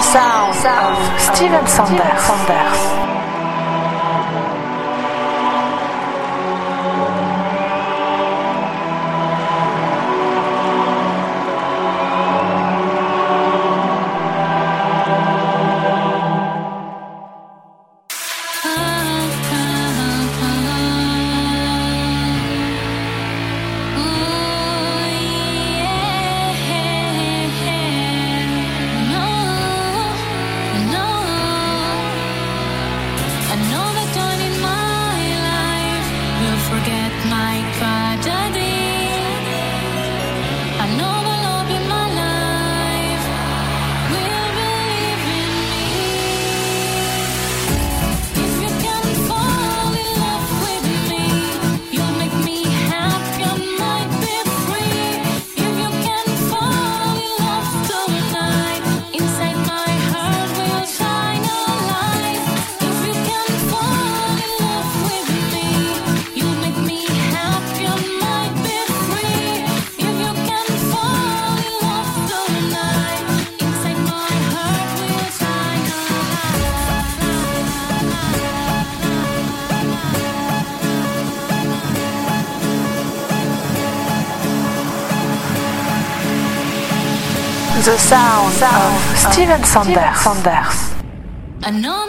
[0.00, 0.54] Sound
[1.18, 3.07] Steven Sanders.
[89.32, 90.24] Steven Sanders.
[91.62, 92.07] I know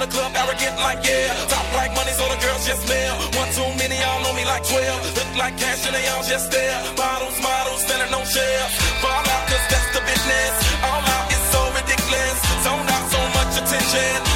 [0.00, 1.28] for the club, arrogant like yeah.
[1.48, 3.14] Top like money, so the girls just mail.
[3.36, 5.16] One too many, y'all know me like 12.
[5.16, 6.76] Look like cash and they all just there.
[6.96, 8.64] Bottles, models, selling no share.
[9.02, 10.52] Fall out, cause that's the business.
[10.84, 12.36] All out is so ridiculous.
[12.64, 14.29] Zone out so much attention.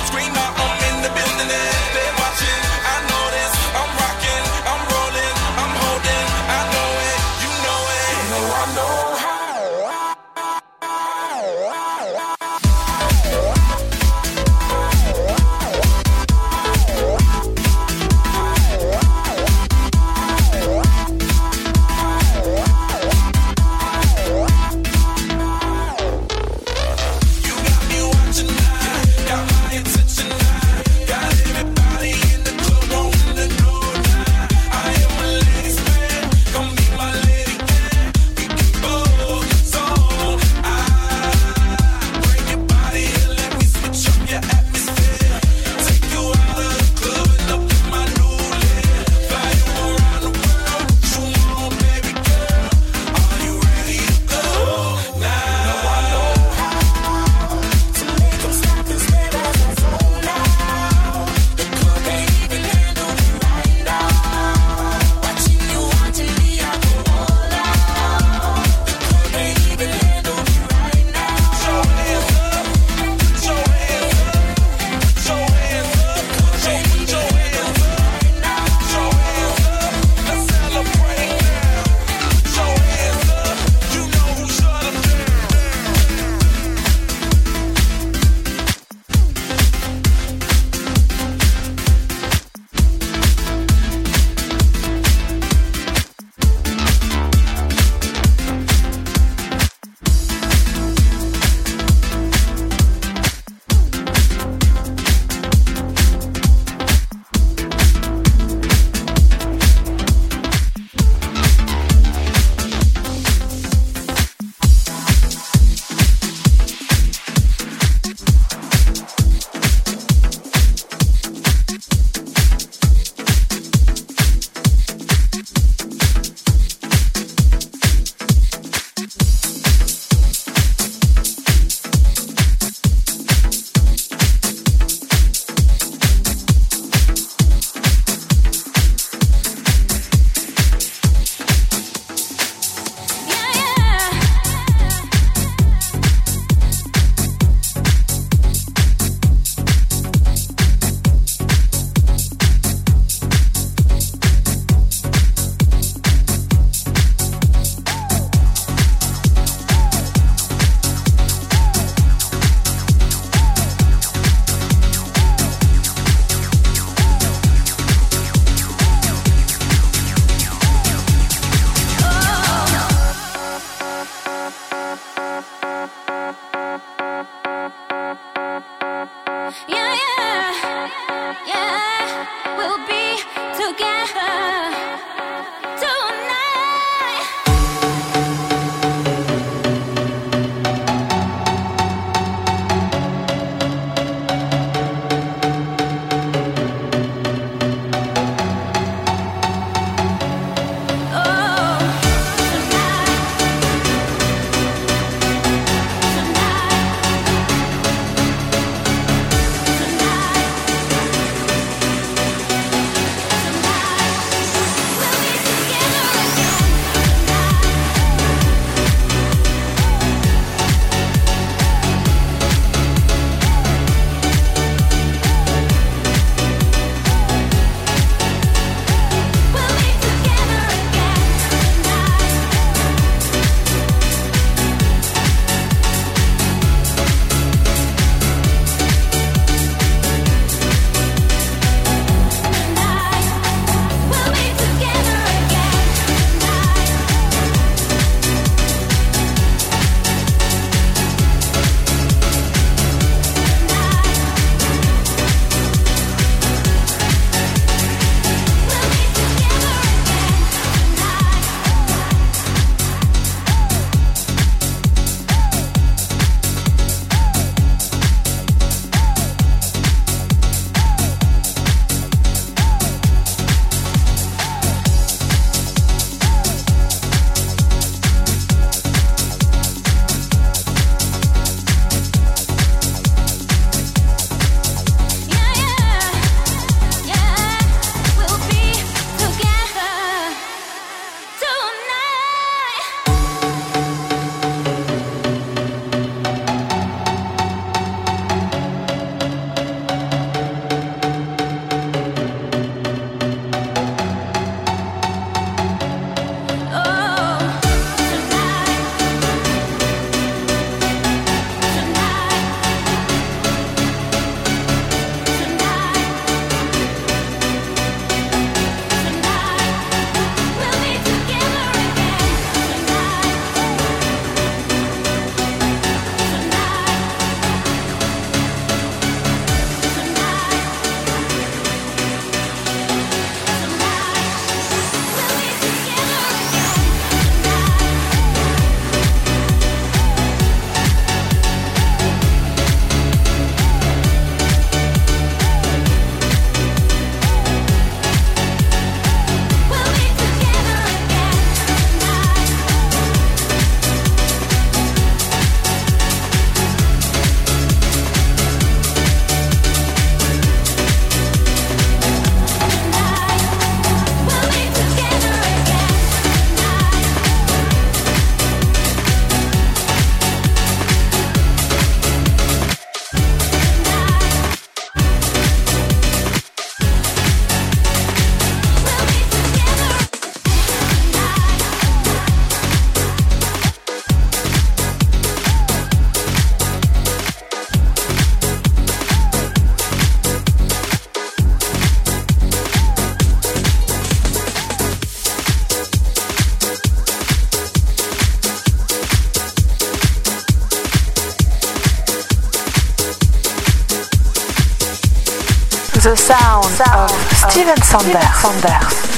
[407.94, 408.42] Sanders.
[408.42, 409.13] Sanders.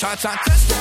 [0.00, 0.79] cha cha cha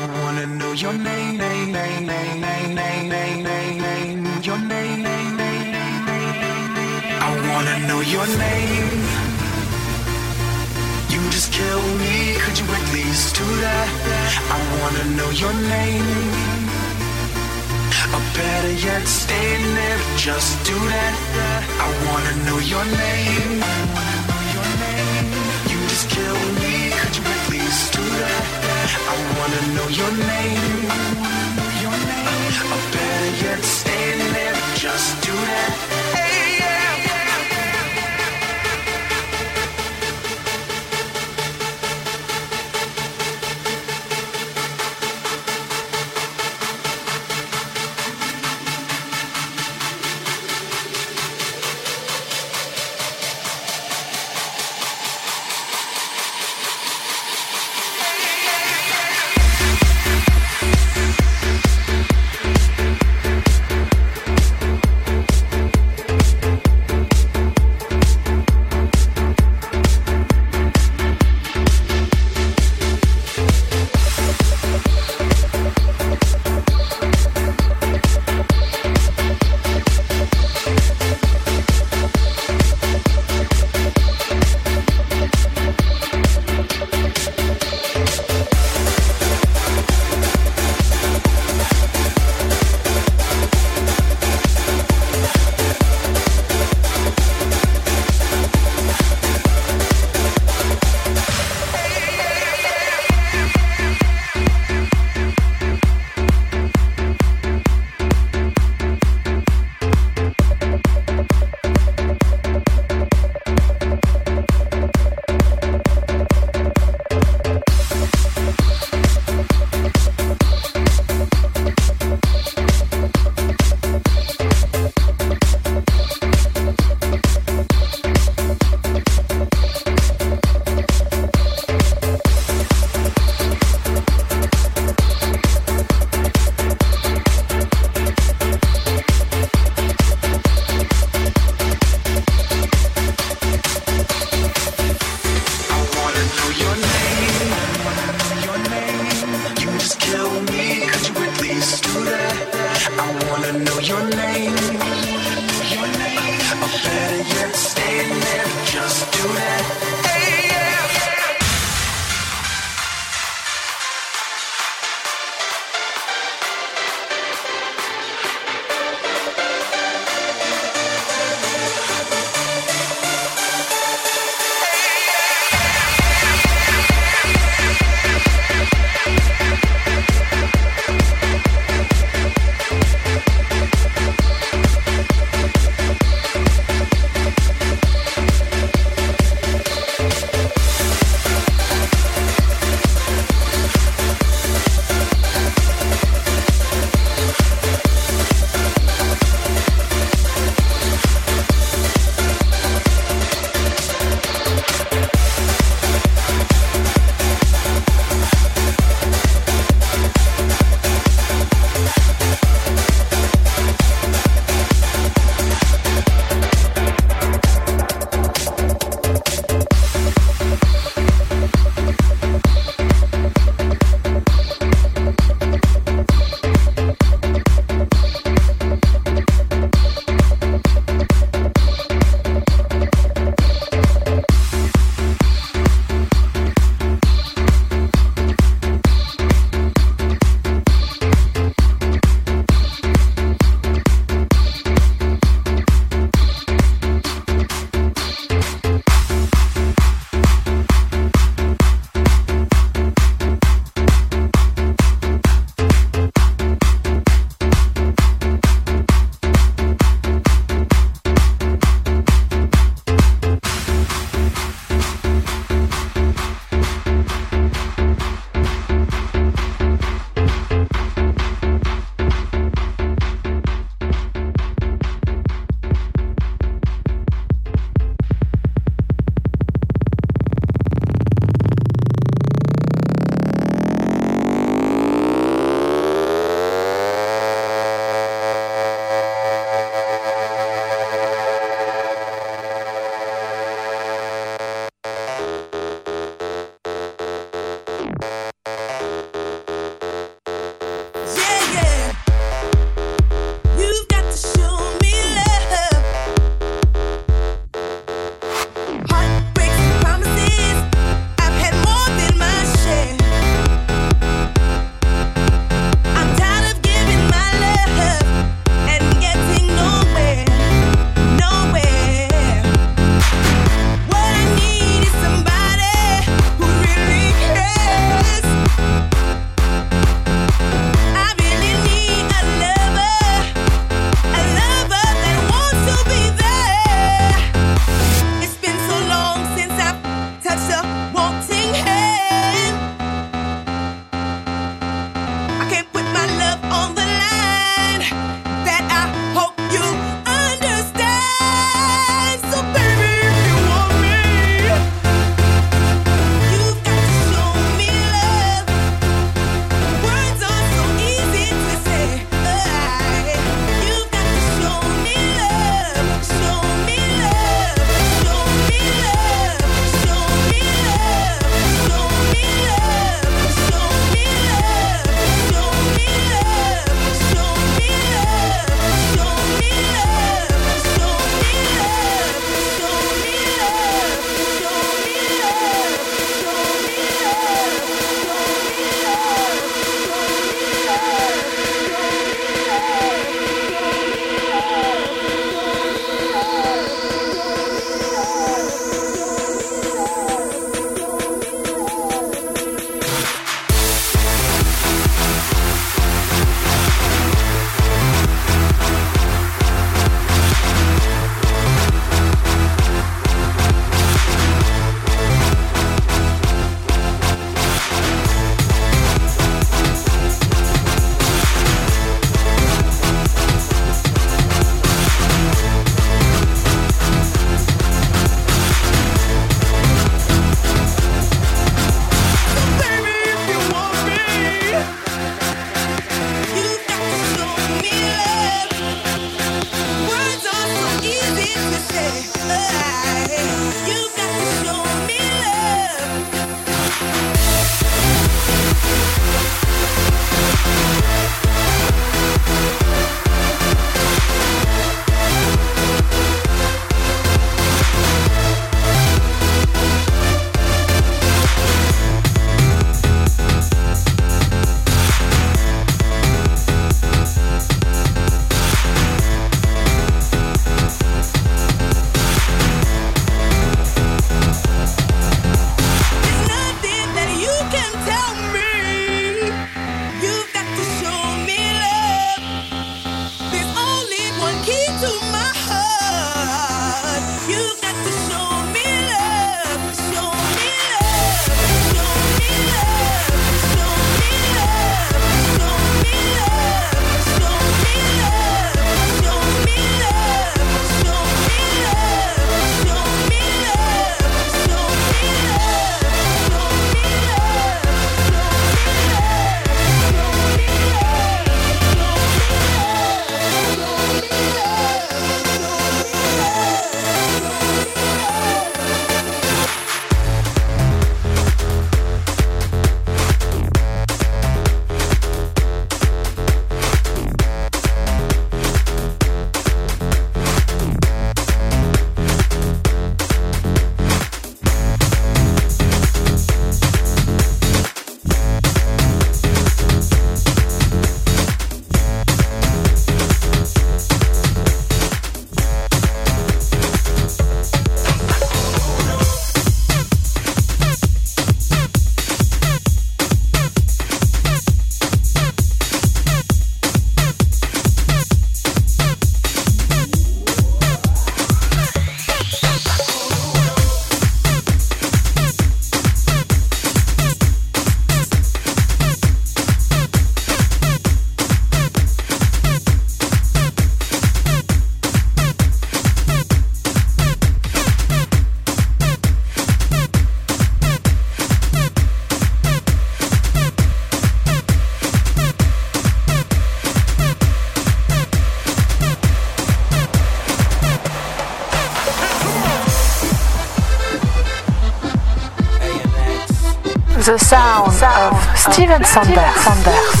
[598.51, 599.35] Steven Sanders.
[599.37, 600.00] it's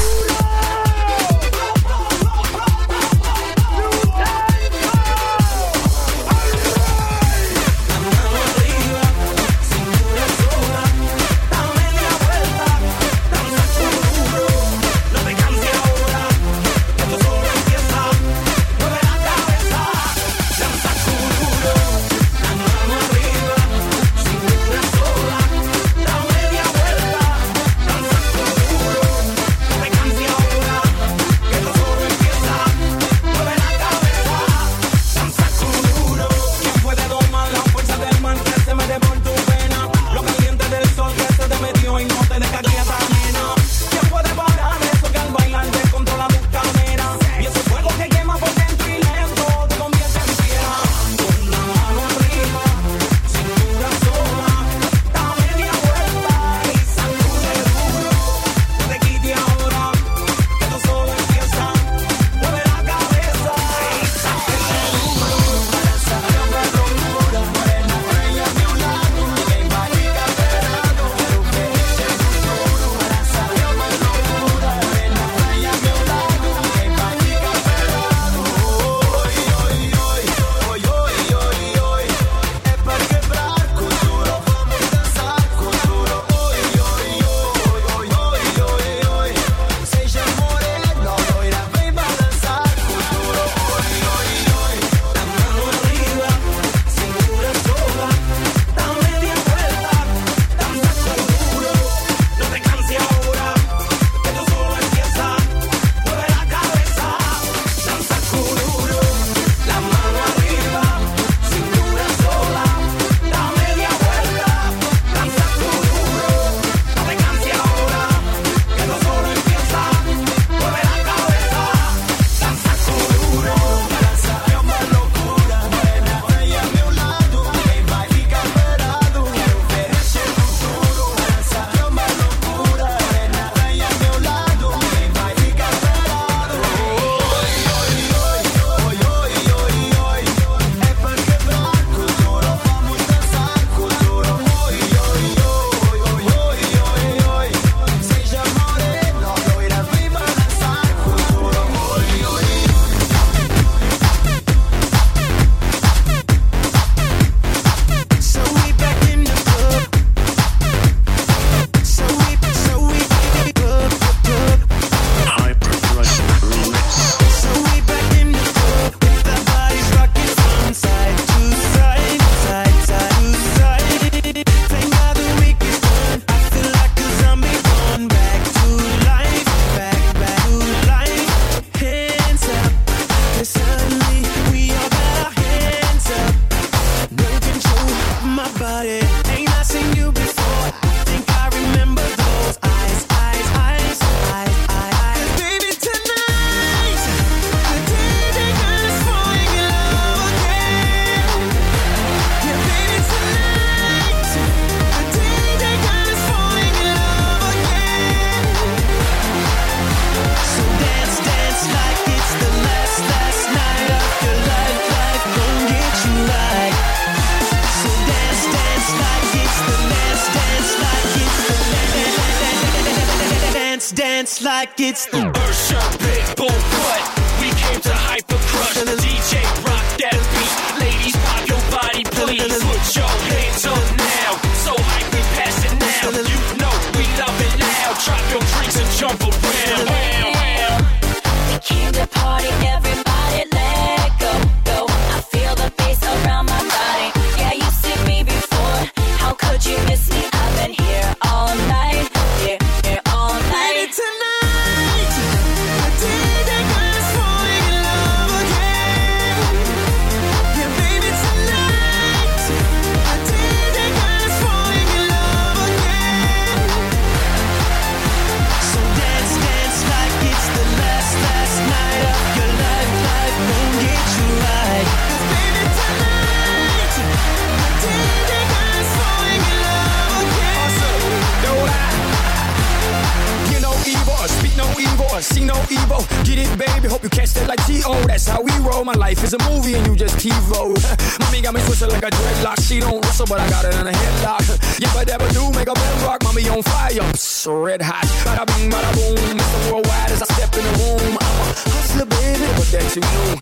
[291.81, 292.61] Twisted like a dreadlock.
[292.61, 294.79] She don't wrestle, but I got it in a headlock.
[294.79, 296.21] Yeah, but never do make a bedrock.
[296.23, 298.05] Mommy on fire, so red hot.
[298.23, 299.37] Bada bing, bada boom.
[299.37, 299.71] Mr.
[299.71, 301.17] Worldwide as I step in the room.
[301.19, 303.40] I'm a hustler, baby, but that you know.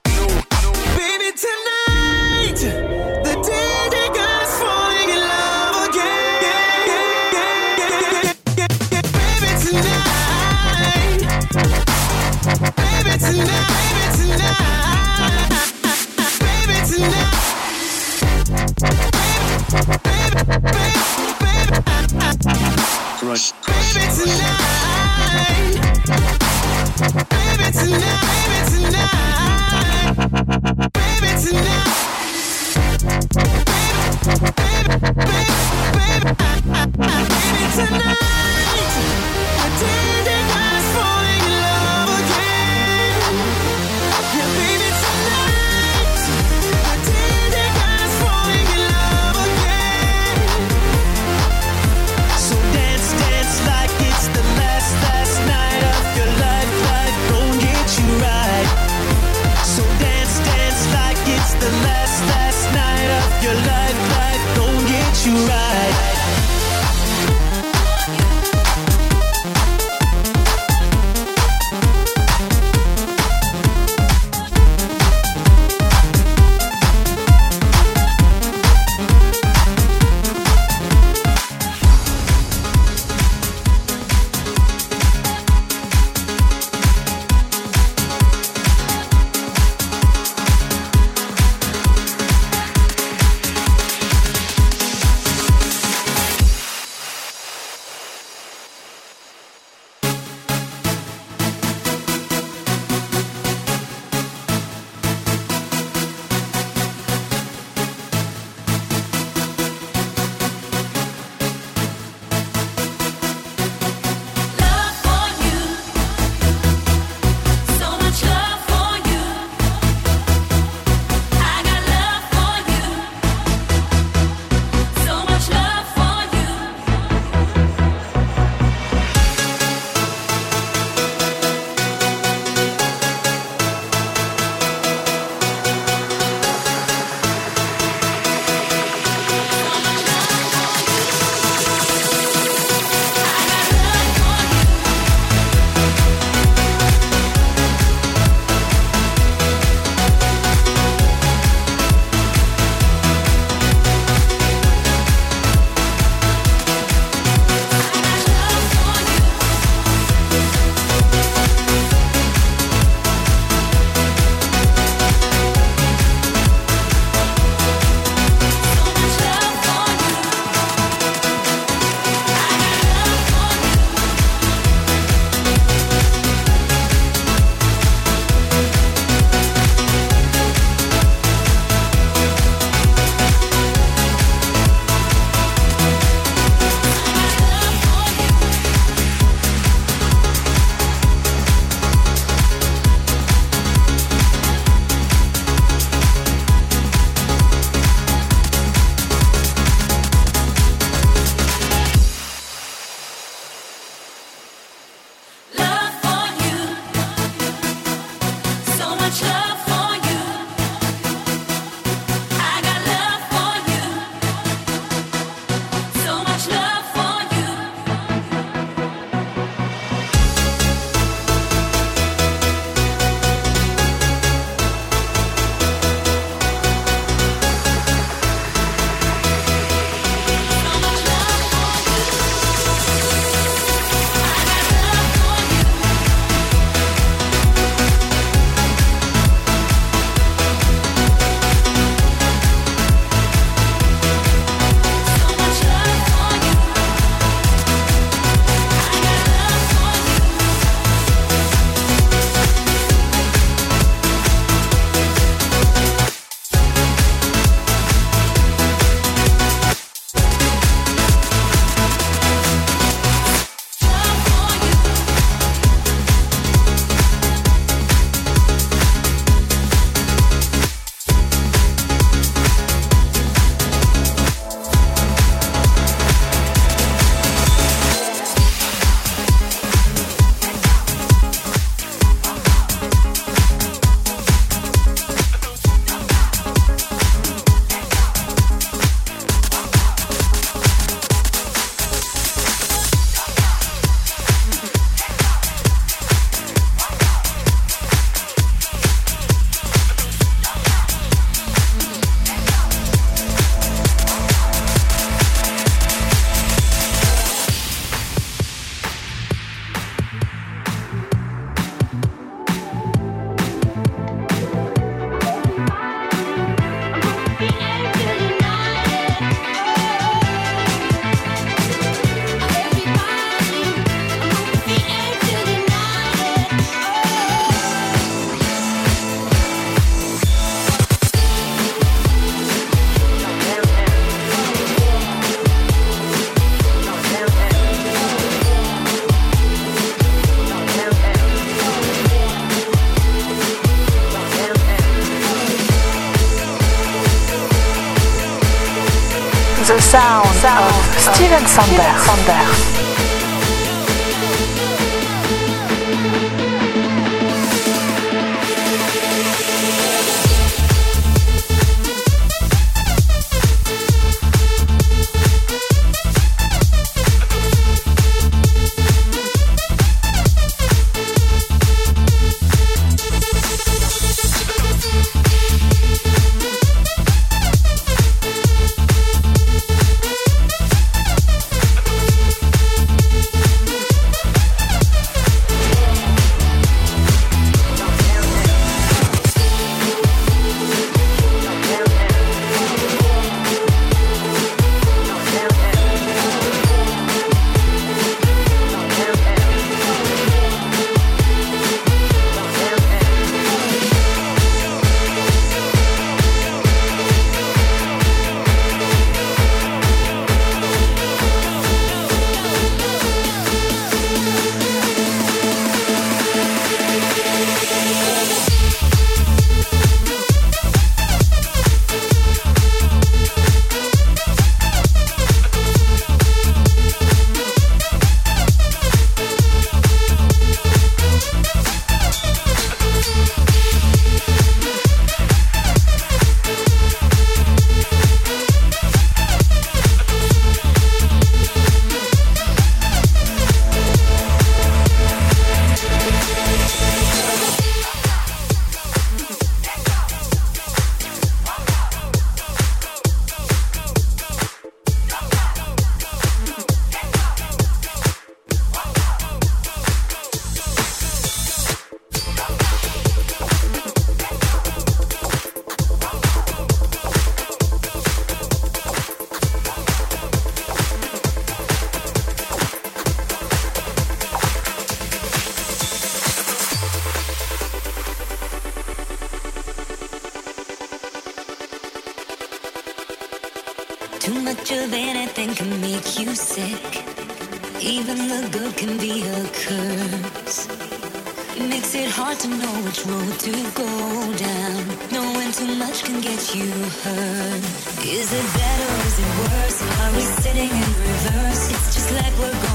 [496.00, 497.64] touch can get you hurt.
[498.06, 499.08] Is it better?
[499.08, 499.82] Is it worse?
[500.02, 501.72] Are we sitting in reverse?
[501.72, 502.69] It's just like we're.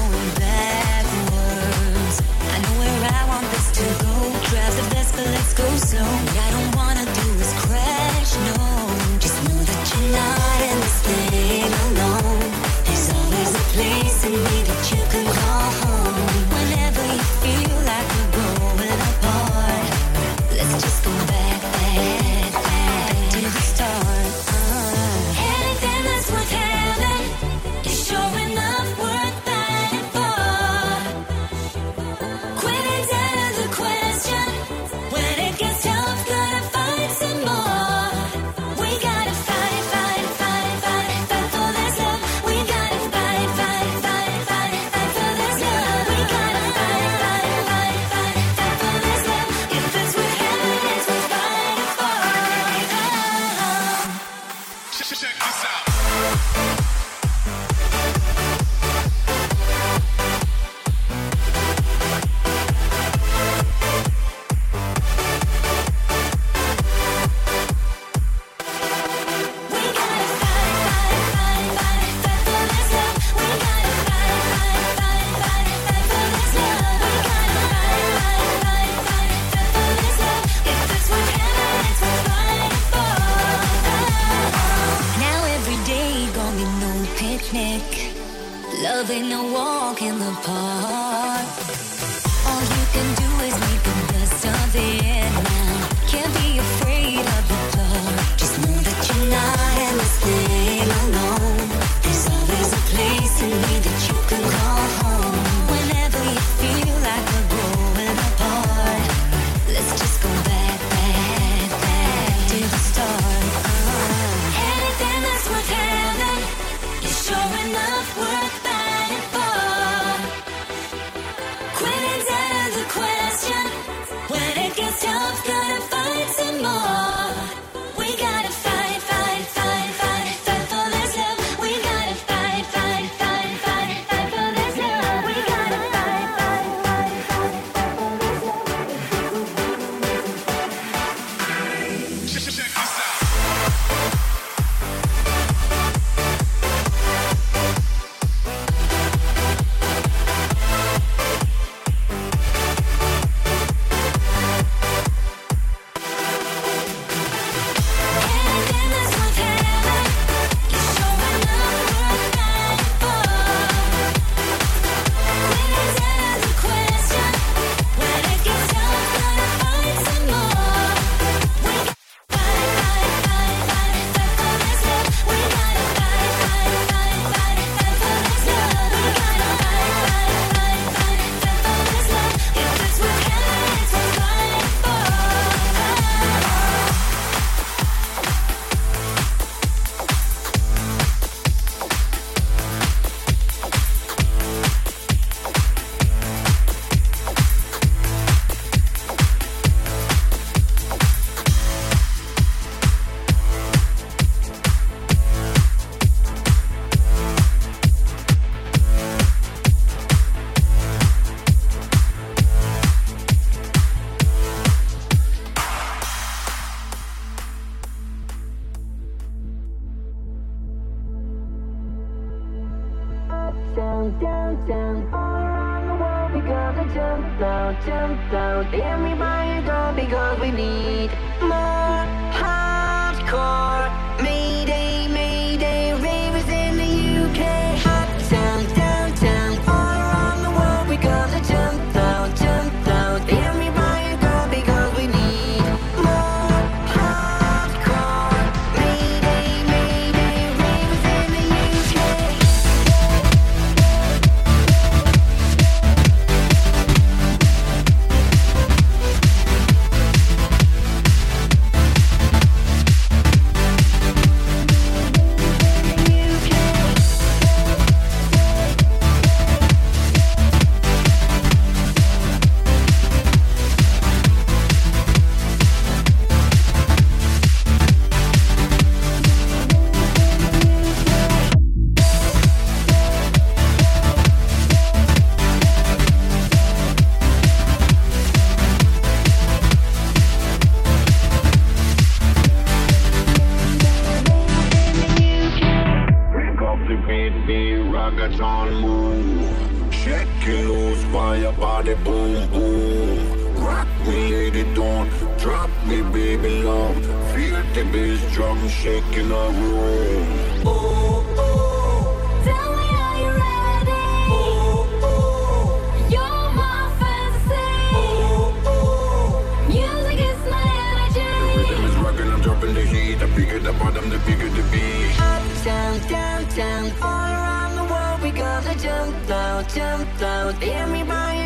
[323.65, 325.19] the bottom, the bigger the beach.
[325.19, 330.53] Up, down, down, down, all around the world, we gotta jump down, jump down.
[330.61, 331.44] Everybody.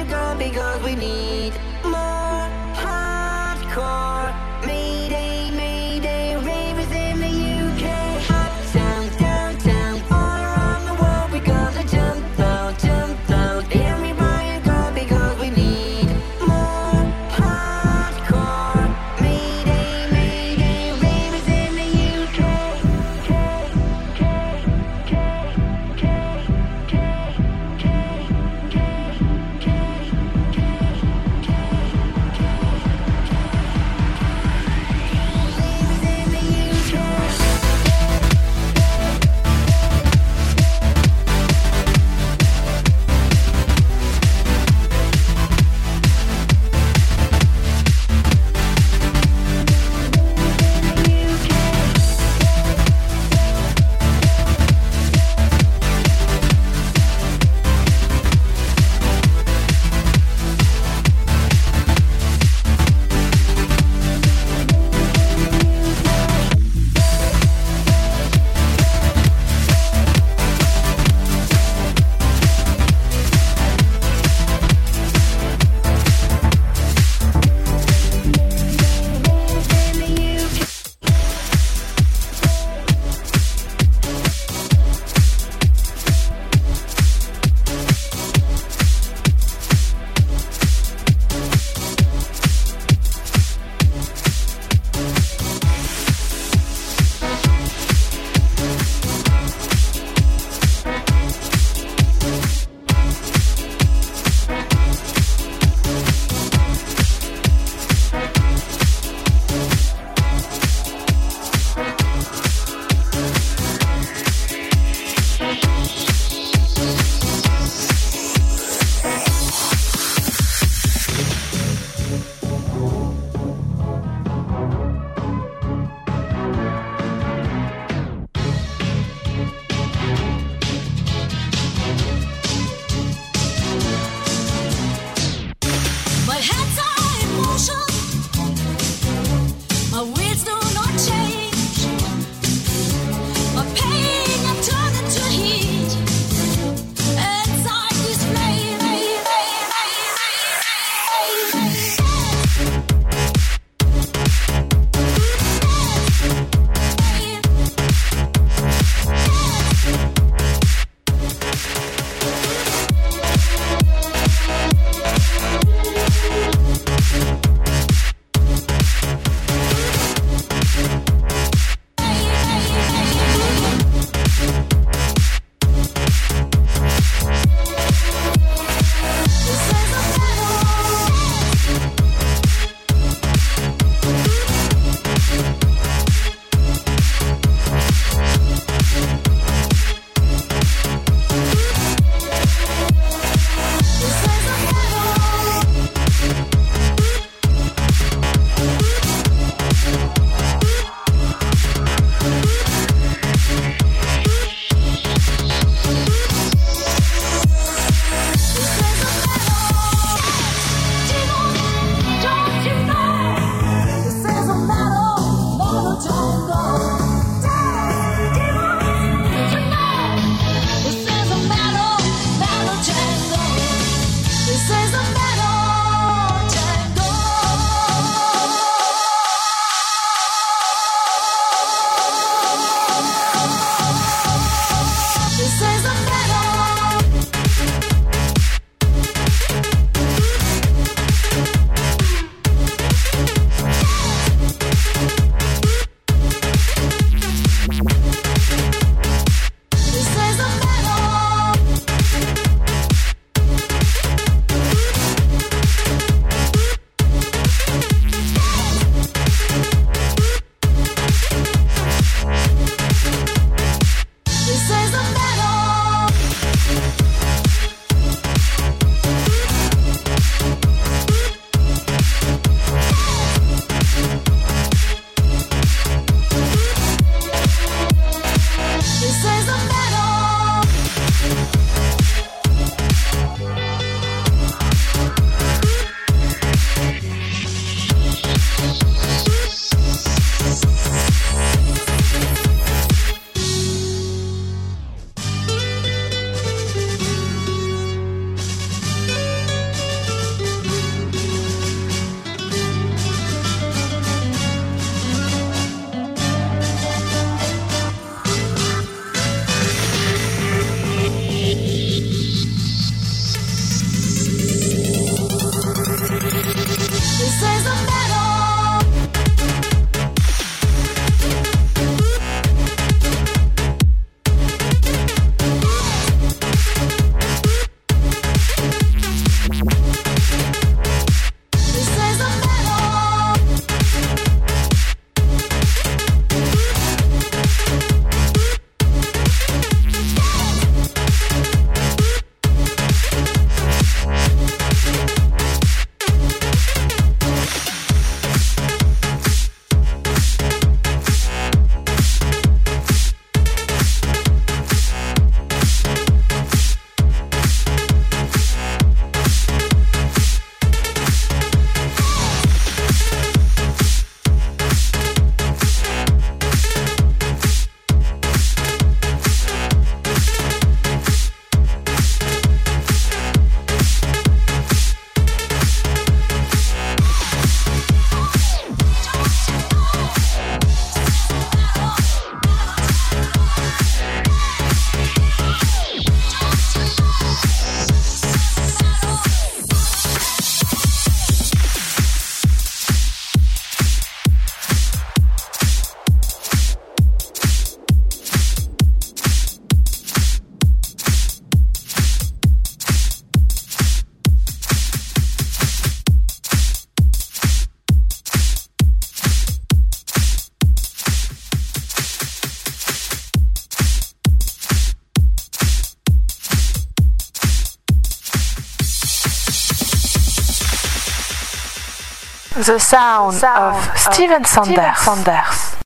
[422.65, 424.97] The sound, of Steven Sanders.
[424.99, 425.78] Sanders.